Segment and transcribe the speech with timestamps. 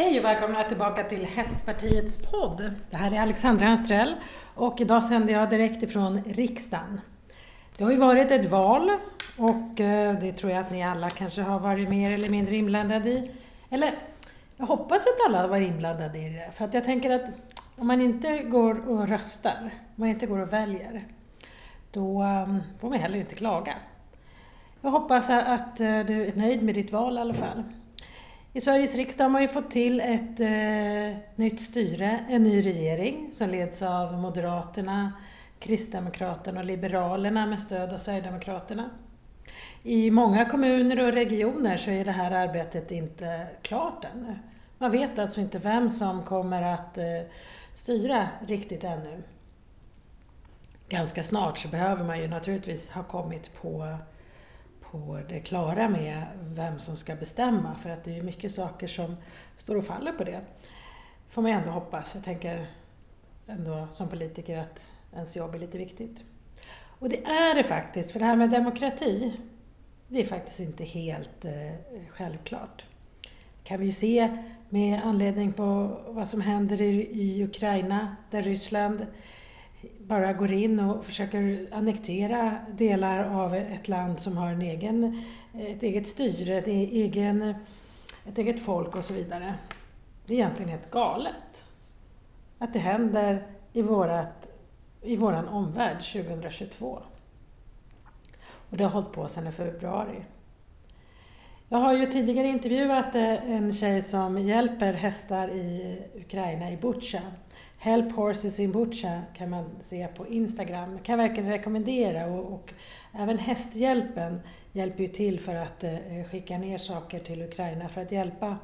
[0.00, 2.70] Hej och välkomna tillbaka till Hästpartiets podd.
[2.90, 4.14] Det här är Alexandra Anstrell
[4.54, 7.00] och idag sänder jag direkt ifrån riksdagen.
[7.76, 8.90] Det har ju varit ett val
[9.38, 13.08] och eh, det tror jag att ni alla kanske har varit mer eller mindre inblandade
[13.08, 13.30] i.
[13.70, 13.94] Eller
[14.56, 16.50] jag hoppas att alla har varit inblandade i det.
[16.56, 17.30] För att jag tänker att
[17.76, 21.04] om man inte går och röstar, om man inte går och väljer,
[21.90, 23.74] då ehm, får man heller inte klaga.
[24.80, 27.64] Jag hoppas att eh, du är nöjd med ditt val i alla fall.
[28.52, 33.30] I Sveriges riksdag har man ju fått till ett eh, nytt styre, en ny regering
[33.32, 35.12] som leds av Moderaterna,
[35.58, 38.90] Kristdemokraterna och Liberalerna med stöd av Sverigedemokraterna.
[39.82, 44.38] I många kommuner och regioner så är det här arbetet inte klart ännu.
[44.78, 47.04] Man vet alltså inte vem som kommer att eh,
[47.74, 49.22] styra riktigt ännu.
[50.88, 53.98] Ganska snart så behöver man ju naturligtvis ha kommit på,
[54.90, 59.16] på det klara med vem som ska bestämma för att det är mycket saker som
[59.56, 60.40] står och faller på det.
[61.30, 62.14] får man ändå hoppas.
[62.14, 62.66] Jag tänker
[63.46, 66.24] ändå som politiker att ens jobb är lite viktigt.
[66.98, 69.36] Och det är det faktiskt, för det här med demokrati,
[70.08, 71.72] det är faktiskt inte helt eh,
[72.08, 72.84] självklart.
[73.64, 74.36] kan vi ju se
[74.68, 79.06] med anledning på vad som händer i, Ukraina där Ryssland
[80.00, 85.22] bara går in och försöker annektera delar av ett land som har en egen,
[85.54, 87.54] ett eget styre, ett, e-, egen,
[88.28, 89.54] ett eget folk och så vidare.
[90.26, 91.64] Det är egentligen helt galet
[92.58, 94.48] att det händer i, vårat,
[95.02, 97.02] i våran omvärld 2022.
[98.70, 100.24] Och det har hållit på sedan i februari.
[101.68, 107.22] Jag har ju tidigare intervjuat eh, en tjej som hjälper hästar i Ukraina, i Butja.
[107.82, 110.98] Help Horses in Butja kan man se på Instagram.
[110.98, 112.26] kan jag verkligen rekommendera.
[112.26, 112.74] Och, och,
[113.12, 114.40] även Hästhjälpen
[114.72, 115.98] hjälper ju till för att eh,
[116.30, 118.58] skicka ner saker till Ukraina för att hjälpa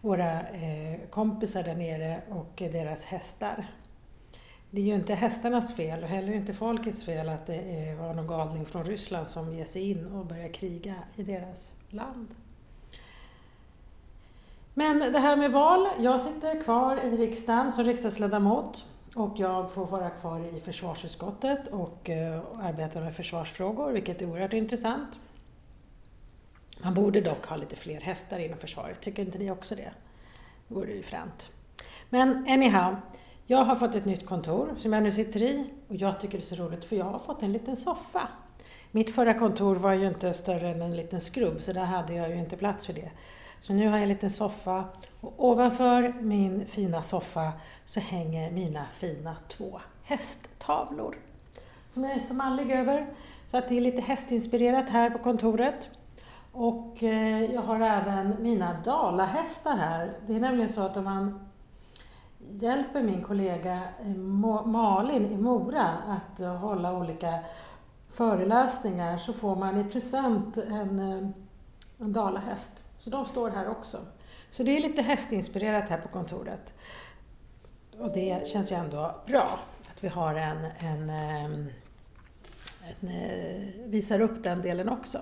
[0.00, 3.66] våra eh, kompisar där nere och deras hästar.
[4.70, 8.14] Det är ju inte hästarnas fel och heller inte folkets fel att det eh, var
[8.14, 12.28] någon galning från Ryssland som ger sig in och börjar kriga i deras land.
[14.74, 19.86] Men det här med val, jag sitter kvar i riksdagen som riksdagsledamot och jag får
[19.86, 25.18] vara kvar i försvarsutskottet och eh, arbeta med försvarsfrågor, vilket är oerhört intressant.
[26.82, 29.90] Man borde dock ha lite fler hästar inom försvaret, tycker inte ni också det?
[30.68, 31.50] Det vore ju fränt.
[32.08, 32.96] Men anyhow,
[33.46, 36.44] jag har fått ett nytt kontor som jag nu sitter i och jag tycker det
[36.44, 38.28] är så roligt för jag har fått en liten soffa.
[38.90, 42.30] Mitt förra kontor var ju inte större än en liten skrubb så där hade jag
[42.30, 43.10] ju inte plats för det.
[43.60, 44.84] Så nu har jag en liten soffa
[45.20, 47.52] och ovanför min fina soffa
[47.84, 51.16] så hänger mina fina två hästtavlor
[51.90, 53.06] som jag är så mallig över.
[53.46, 55.90] Så att det är lite hästinspirerat här på kontoret.
[56.52, 60.12] Och eh, jag har även mina dalahästar här.
[60.26, 61.50] Det är nämligen så att om man
[62.50, 64.16] hjälper min kollega eh,
[64.66, 67.38] Malin i Mora att eh, hålla olika
[68.08, 71.00] föreläsningar så får man i present en,
[71.98, 72.84] en dalahäst.
[73.00, 73.98] Så de står här också.
[74.50, 76.74] Så det är lite hästinspirerat här på kontoret.
[77.98, 81.68] Och det känns ju ändå bra att vi har en, en, ehm,
[83.00, 85.18] en, en visar upp den delen också.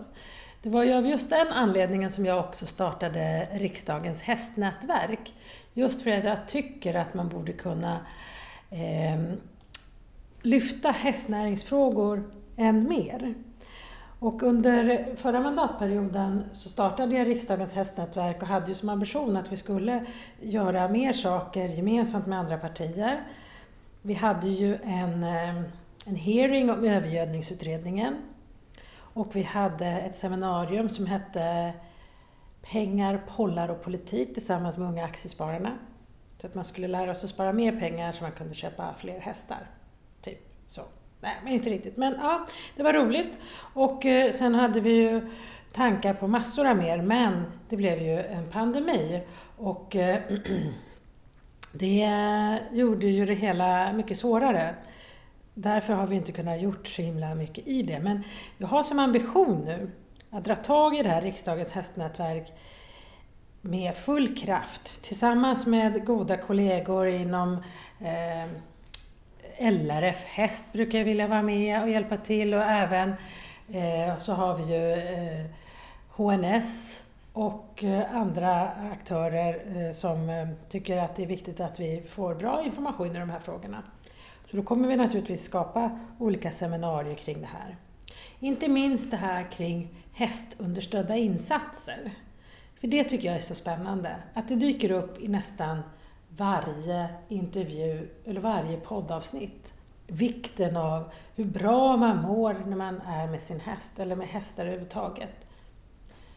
[0.63, 5.35] Det var ju av just den anledningen som jag också startade riksdagens hästnätverk.
[5.75, 8.07] Just för att jag tycker att man borde kunna
[8.71, 9.35] eh,
[10.43, 13.35] lyfta hästnäringsfrågor än mer.
[14.21, 19.53] Och under förra mandatperioden så startade jag riksdagens hästnätverk och hade ju som ambition att
[19.53, 20.05] vi skulle
[20.41, 23.23] göra mer saker gemensamt med andra partier.
[24.03, 25.63] Vi hade ju en, eh,
[26.07, 28.17] en hearing om övergödningsutredningen
[28.97, 31.73] och vi hade ett seminarium som hette
[32.63, 35.79] Pengar, pollar och politik tillsammans med Unga Aktiespararna.
[36.41, 39.21] Så att man skulle lära sig att spara mer pengar så man kunde köpa fler
[39.21, 39.71] hästar.
[40.21, 40.83] Typ så.
[41.21, 41.97] Nej, men inte riktigt.
[41.97, 42.47] Men ja,
[42.77, 43.39] det var roligt.
[43.75, 45.31] Och eh, sen hade vi ju
[45.73, 49.23] tankar på massor av mer, men det blev ju en pandemi.
[49.57, 50.21] Och eh,
[51.73, 52.11] det
[52.73, 54.75] gjorde ju det hela mycket svårare.
[55.55, 58.01] Därför har vi inte kunnat gjort så himla mycket i det.
[58.01, 58.25] Men
[58.59, 59.91] vi har som ambition nu
[60.31, 62.53] att dra tag i det här riksdagens hästnätverk
[63.61, 67.53] med full kraft tillsammans med goda kollegor inom
[68.01, 68.51] eh,
[69.59, 73.15] LRF Häst brukar vilja vara med och hjälpa till och även
[73.73, 75.47] eh, så har vi ju eh,
[76.09, 82.03] HNS och eh, andra aktörer eh, som eh, tycker att det är viktigt att vi
[82.09, 83.83] får bra information i de här frågorna.
[84.47, 87.77] Så då kommer vi naturligtvis skapa olika seminarier kring det här.
[88.41, 92.11] Inte minst det här kring hästunderstödda insatser.
[92.81, 95.83] För det tycker jag är så spännande, att det dyker upp i nästan
[96.39, 99.75] varje intervju eller varje poddavsnitt.
[100.07, 104.63] Vikten av hur bra man mår när man är med sin häst eller med hästar
[104.63, 105.47] överhuvudtaget.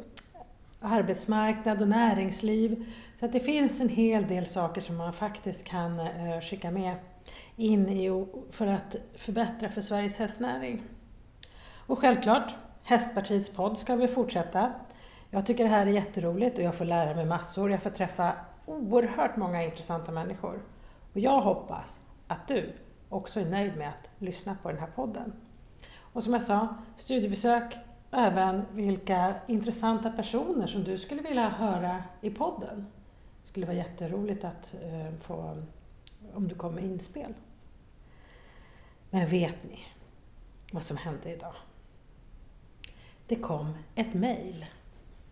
[0.79, 2.85] arbetsmarknad och näringsliv.
[3.19, 6.95] Så att det finns en hel del saker som man faktiskt kan eh, skicka med
[7.55, 10.81] in i för att förbättra för Sveriges hästnäring.
[11.87, 14.71] Och självklart Hästpartiets podd ska vi fortsätta.
[15.29, 17.71] Jag tycker det här är jätteroligt och jag får lära mig massor.
[17.71, 18.33] Jag får träffa
[18.65, 20.59] oerhört många intressanta människor.
[21.13, 22.73] Och jag hoppas att du
[23.09, 25.33] också är nöjd med att lyssna på den här podden.
[25.97, 27.77] Och som jag sa, studiebesök,
[28.11, 32.87] även vilka intressanta personer som du skulle vilja höra i podden.
[33.41, 35.57] Det skulle vara jätteroligt att eh, få,
[36.33, 37.33] om du kommer inspel.
[39.09, 39.79] Men vet ni
[40.71, 41.55] vad som hände idag?
[43.31, 44.65] det kom ett mejl.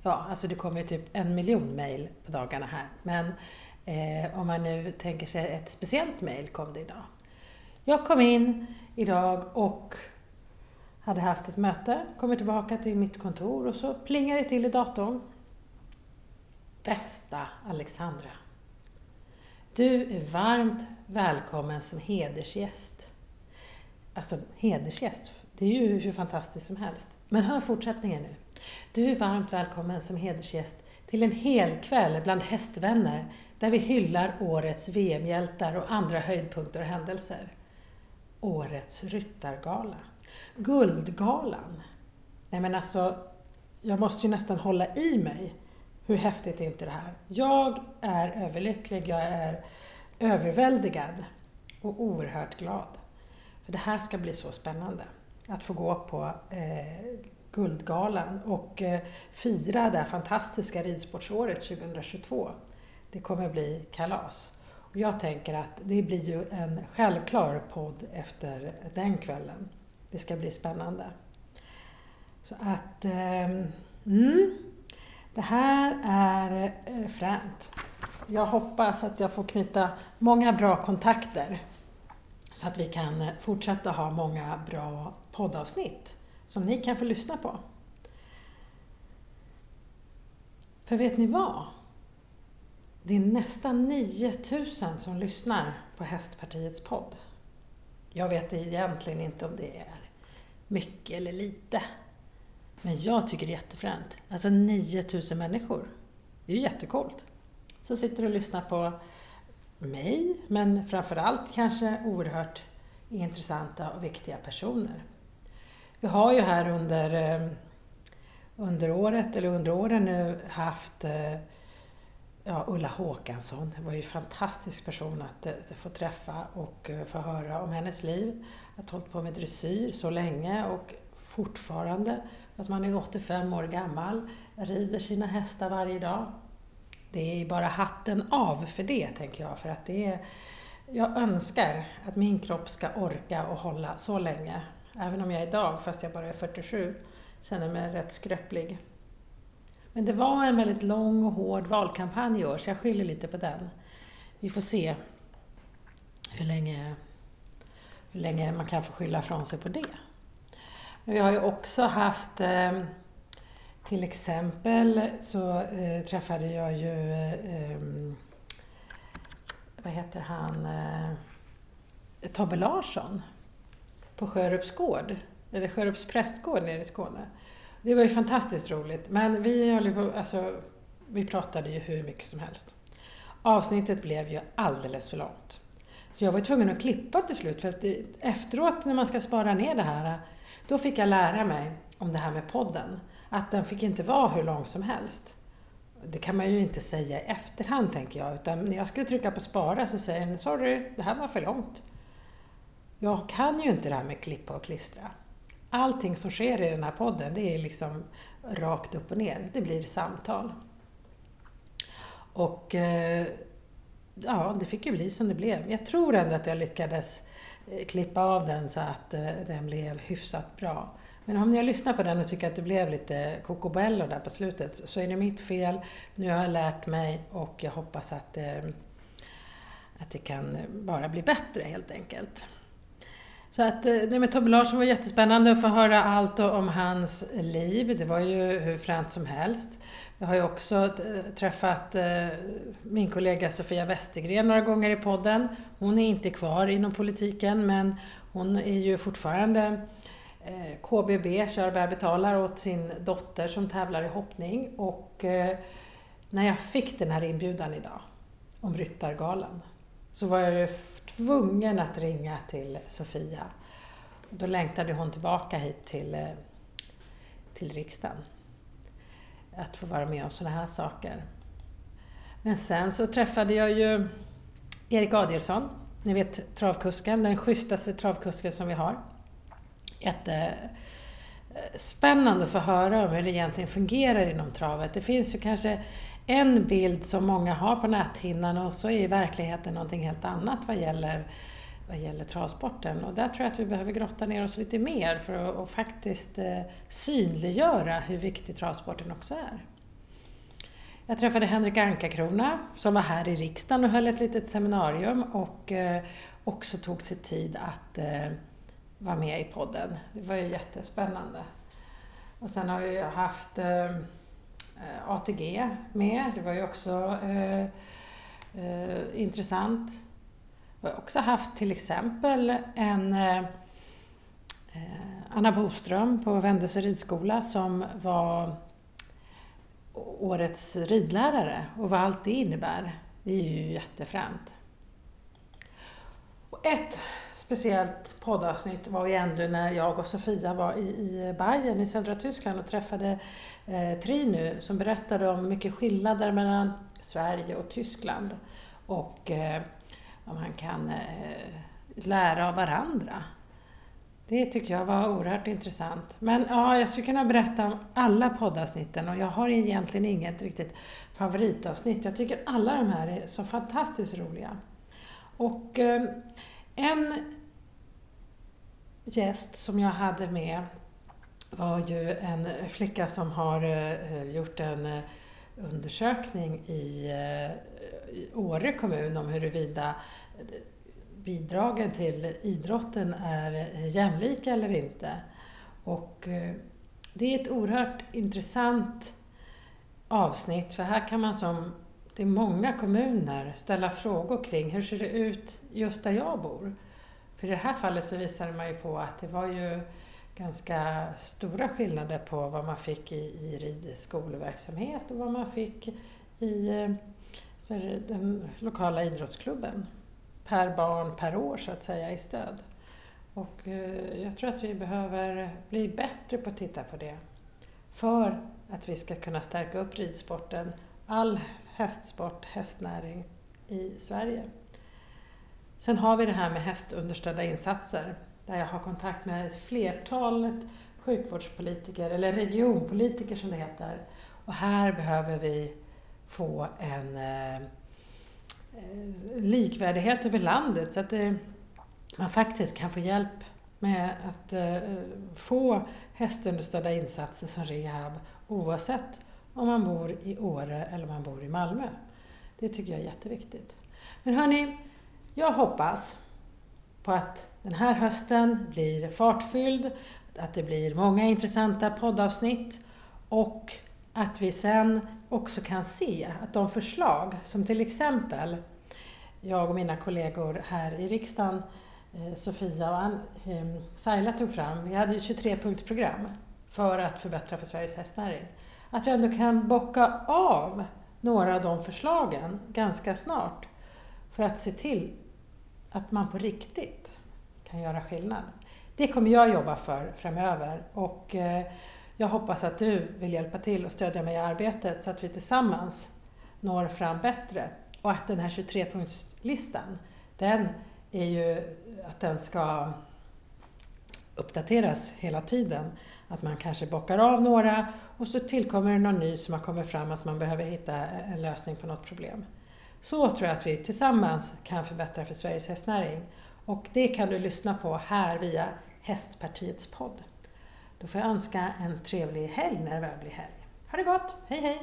[0.02, 2.88] Ja, alltså det kommer ju typ en miljon mejl på dagarna här.
[3.04, 3.34] Men
[3.90, 7.04] eh, om man nu tänker sig ett speciellt mejl kom det idag.
[7.84, 8.66] Jag kom in
[8.96, 9.96] idag och
[11.02, 14.70] hade haft ett möte, kommer tillbaka till mitt kontor och så plingar det till i
[14.70, 15.22] datorn.
[16.84, 18.30] Bästa Alexandra!
[19.76, 23.08] Du är varmt välkommen som hedersgäst.
[24.14, 27.08] Alltså hedersgäst, det är ju hur fantastiskt som helst.
[27.30, 28.36] Men hör fortsättningen nu.
[28.94, 33.26] Du är varmt välkommen som hedersgäst till en hel kväll bland hästvänner
[33.60, 37.54] där vi hyllar årets VM-hjältar och andra höjdpunkter och händelser.
[38.42, 39.98] Årets ryttargala.
[40.56, 41.82] Guldgalan.
[42.50, 43.18] Nej men alltså,
[43.82, 45.54] jag måste ju nästan hålla i mig.
[46.06, 47.14] Hur häftigt är inte det här?
[47.28, 49.64] Jag är överlycklig, jag är
[50.20, 51.26] överväldigad
[51.82, 52.98] och oerhört glad.
[53.66, 55.04] För det här ska bli så spännande
[55.48, 57.20] att få gå på eh,
[57.52, 59.00] Guldgalan och eh,
[59.32, 62.52] fira det här fantastiska ridsportsåret 2022.
[63.12, 64.52] Det kommer bli kalas.
[64.72, 69.70] Och jag tänker att det blir ju en självklar podd efter den kvällen.
[70.12, 71.06] Det ska bli spännande.
[72.44, 73.50] Så att, eh,
[74.06, 74.58] mm,
[75.34, 77.72] det här är eh, fränt.
[78.28, 79.90] Jag hoppas att jag får knyta
[80.20, 81.62] många bra kontakter
[82.54, 86.16] så att vi kan eh, fortsätta ha många bra poddavsnitt
[86.48, 87.58] som ni kan få lyssna på.
[90.86, 91.66] För vet ni vad?
[93.04, 97.16] Det är nästan 9000 som lyssnar på Hästpartiets podd.
[98.10, 99.96] Jag vet egentligen inte om det är
[100.68, 101.82] mycket eller lite.
[102.82, 104.18] Men jag tycker det är jättefränt.
[104.30, 105.88] Alltså 9000 människor.
[106.46, 107.26] Det är ju jättekult.
[107.82, 108.94] Så sitter du och lyssnar på
[109.78, 112.64] mig, men framförallt kanske oerhört
[113.10, 115.04] intressanta och viktiga personer.
[116.00, 117.52] Vi har ju här under, eh,
[118.56, 121.36] under året, eller under åren nu, haft eh,
[122.44, 123.74] ja, Ulla Håkansson.
[123.78, 127.72] Det var ju en fantastisk person att, att få träffa och eh, få höra om
[127.72, 128.46] hennes liv.
[128.78, 130.94] Att ha hållit på med dressyr så länge och
[131.26, 132.22] fortfarande,
[132.56, 136.32] fast man är 85 år gammal, rider sina hästar varje dag.
[137.12, 139.60] Det är bara hatten av för det, tänker jag.
[139.60, 140.20] För att det är,
[140.92, 144.62] jag önskar att min kropp ska orka och hålla så länge.
[145.00, 146.96] Även om jag idag, fast jag bara är 47,
[147.42, 148.78] känner mig rätt skröplig.
[149.94, 153.28] Men det var en väldigt lång och hård valkampanj i år, så jag skyller lite
[153.28, 153.70] på den.
[154.40, 154.96] Vi får se
[156.34, 156.96] hur länge,
[158.12, 159.86] hur länge man kan få skylla från sig på det.
[161.04, 162.82] Men vi har ju också haft eh,
[163.86, 167.78] till exempel så eh, träffade jag ju eh,
[169.84, 170.68] vad heter han,
[172.34, 173.22] Tobbe Larsson
[174.16, 175.16] på Sjörups gård,
[175.52, 177.28] eller Sjörups prästgård nere i Skåne.
[177.82, 180.56] Det var ju fantastiskt roligt, men vi, höll på, alltså,
[181.10, 182.76] vi pratade ju hur mycket som helst.
[183.42, 185.62] Avsnittet blev ju alldeles för långt.
[186.14, 187.84] Så jag var tvungen att klippa till slut, för att
[188.20, 190.20] efteråt när man ska spara ner det här,
[190.68, 193.00] då fick jag lära mig om det här med podden.
[193.30, 195.36] Att den fick inte vara hur lång som helst.
[196.06, 199.32] Det kan man ju inte säga i efterhand tänker jag, utan när jag skulle trycka
[199.32, 201.84] på spara så säger den sorry, det här var för långt.
[203.00, 205.12] Jag kan ju inte det här med klippa och klistra.
[205.70, 208.04] Allting som sker i den här podden, det är liksom
[208.44, 209.50] rakt upp och ner.
[209.54, 210.52] Det blir samtal.
[212.34, 213.28] Och eh,
[214.16, 215.72] ja, det fick ju bli som det blev.
[215.72, 217.22] Jag tror ändå att jag lyckades
[217.72, 220.92] eh, klippa av den så att eh, den blev hyfsat bra.
[221.26, 224.20] Men om ni har lyssnat på den och tycker att det blev lite kokobello där
[224.20, 225.80] på slutet så är det mitt fel.
[226.16, 228.38] Nu har jag lärt mig och jag hoppas att,
[230.00, 232.46] att det kan bara bli bättre helt enkelt.
[233.52, 237.98] Så att det med Tobbe Larsson var jättespännande att få höra allt om hans liv.
[237.98, 239.80] Det var ju hur fränt som helst.
[240.18, 242.28] Jag har ju också eh, träffat eh,
[242.84, 245.48] min kollega Sofia Westergren några gånger i podden.
[245.80, 247.96] Hon är inte kvar inom politiken men
[248.32, 249.82] hon är ju fortfarande
[250.46, 254.70] eh, KBB, kör bär betalar åt sin dotter som tävlar i hoppning.
[254.78, 255.26] Och
[256.30, 258.02] när jag fick den här inbjudan idag
[258.62, 259.62] om Ryttargalan
[260.14, 260.70] så var jag
[261.16, 263.44] tvungen att ringa till Sofia.
[264.30, 266.28] Då längtade hon tillbaka hit till, eh,
[267.54, 268.18] till riksdagen
[269.56, 271.24] att få vara med om sådana här saker.
[272.42, 274.08] Men sen så träffade jag ju
[274.90, 275.70] Erik Adielsson,
[276.04, 279.00] ni vet travkusken, den schysstaste travkusken som vi har.
[281.64, 284.94] Jättespännande att få höra om hur det egentligen fungerar inom travet.
[284.94, 285.80] Det finns ju kanske
[286.28, 290.78] en bild som många har på näthinnan och så är verkligheten någonting helt annat vad
[290.78, 291.24] gäller,
[291.88, 293.04] vad gäller travsporten.
[293.04, 295.70] Och där tror jag att vi behöver grotta ner oss lite mer för att och
[295.70, 299.66] faktiskt eh, synliggöra hur viktig travsporten också är.
[301.06, 305.72] Jag träffade Henrik Ankarkrona som var här i riksdagen och höll ett litet seminarium och
[305.72, 306.04] eh,
[306.44, 308.32] också tog sig tid att eh,
[309.00, 309.98] var vara med i podden.
[310.14, 311.44] Det var ju jättespännande.
[312.40, 317.66] Och sen har vi haft eh, eh ATG med, det var ju också eh,
[318.64, 319.92] eh, intressant.
[320.82, 327.86] Vi har också haft till exempel en eh, eh, Anna Boström på Vändelse ridskola som
[328.02, 328.56] var
[330.20, 333.00] årets ridlärare och vad allt det innebär.
[333.24, 334.56] Det är ju jättefränt.
[336.50, 337.00] Och ett
[337.40, 342.16] speciellt poddavsnitt var ju ändå när jag och Sofia var i, i Bayern i södra
[342.16, 343.20] Tyskland och träffade
[343.68, 348.38] eh, Trinu som berättade om mycket skillnader mellan Sverige och Tyskland
[348.86, 349.62] och eh,
[350.26, 351.54] vad man kan eh,
[351.96, 353.24] lära av varandra.
[354.28, 356.16] Det tycker jag var oerhört intressant.
[356.20, 360.74] Men ja, jag skulle kunna berätta om alla poddavsnitten och jag har egentligen inget riktigt
[361.14, 362.06] favoritavsnitt.
[362.06, 364.58] Jag tycker alla de här är så fantastiskt roliga.
[365.38, 366.04] Och eh,
[366.80, 367.34] en
[369.06, 370.64] gäst som jag hade med
[371.50, 375.04] var ju en flicka som har eh, gjort en eh,
[375.58, 377.52] undersökning i, eh,
[378.16, 379.96] i Åre kommun om huruvida
[381.16, 383.52] bidragen till idrotten är
[383.88, 385.22] jämlika eller inte.
[385.84, 386.28] Och
[387.14, 389.14] det är ett oerhört intressant
[390.08, 391.72] avsnitt för här kan man som
[392.20, 396.76] till många kommuner ställa frågor kring hur ser det ut just där jag bor.
[397.38, 399.80] För i det här fallet så visade man ju på att det var ju
[400.36, 405.88] ganska stora skillnader på vad man fick i, i ridskoleverksamhet och vad man fick
[406.40, 406.92] i eh,
[407.68, 409.86] för den lokala idrottsklubben.
[410.46, 412.58] Per barn per år så att säga i stöd.
[413.34, 417.18] Och eh, jag tror att vi behöver bli bättre på att titta på det.
[417.92, 420.72] För att vi ska kunna stärka upp ridsporten,
[421.10, 421.40] all
[421.76, 423.24] hästsport, hästnäring
[423.68, 424.44] i Sverige.
[425.78, 430.62] Sen har vi det här med hästunderstödda insatser där jag har kontakt med ett flertal
[431.00, 433.98] sjukvårdspolitiker, eller regionpolitiker som det heter.
[434.46, 435.74] Och här behöver vi
[436.28, 437.62] få en eh,
[439.36, 441.36] likvärdighet över landet så att det,
[442.18, 443.44] man faktiskt kan få hjälp
[443.80, 444.78] med att eh,
[445.36, 448.14] få hästunderstödda insatser som rehab
[448.48, 449.22] oavsett
[449.60, 451.88] om man bor i Åre eller om man bor i Malmö.
[452.60, 453.78] Det tycker jag är jätteviktigt.
[454.24, 454.78] Men hörni,
[455.34, 456.20] Jag hoppas
[457.04, 459.92] på att den här hösten blir fartfylld,
[460.38, 462.80] att det blir många intressanta poddavsnitt
[463.30, 463.74] och
[464.14, 468.58] att vi sen också kan se att de förslag som till exempel
[469.42, 471.64] jag och mina kollegor här i riksdagen,
[472.14, 476.30] eh, Sofia och eh, Saila tog fram, vi hade ju 23-punktsprogram
[476.70, 478.44] för att förbättra för Sveriges hästnäring.
[478.90, 480.84] Att vi ändå kan bocka av
[481.22, 483.68] några av de förslagen ganska snart
[484.32, 485.14] för att se till
[485.92, 487.14] att man på riktigt
[487.64, 488.44] kan göra skillnad.
[488.96, 491.66] Det kommer jag jobba för framöver och eh,
[492.18, 495.30] jag hoppas att du vill hjälpa till och stödja mig i arbetet så att vi
[495.30, 496.12] tillsammans
[496.60, 497.70] når fram bättre.
[498.02, 499.98] Och att den här 23-punktslistan,
[500.38, 500.68] den
[501.12, 501.78] är ju
[502.08, 502.92] att den ska
[504.36, 505.86] uppdateras hela tiden.
[506.28, 507.88] Att man kanske bockar av några
[508.20, 511.42] och så tillkommer det någon ny som har kommit fram att man behöver hitta en
[511.42, 512.46] lösning på något problem.
[513.02, 516.22] Så tror jag att vi tillsammans kan förbättra för Sveriges hästnäring.
[516.66, 518.68] Och det kan du lyssna på här via
[519.02, 520.24] Hästpartiets podd.
[521.00, 523.68] Då får jag önska en trevlig helg när det väl blir helg.
[523.92, 524.36] Ha det gott!
[524.48, 524.80] Hej hej!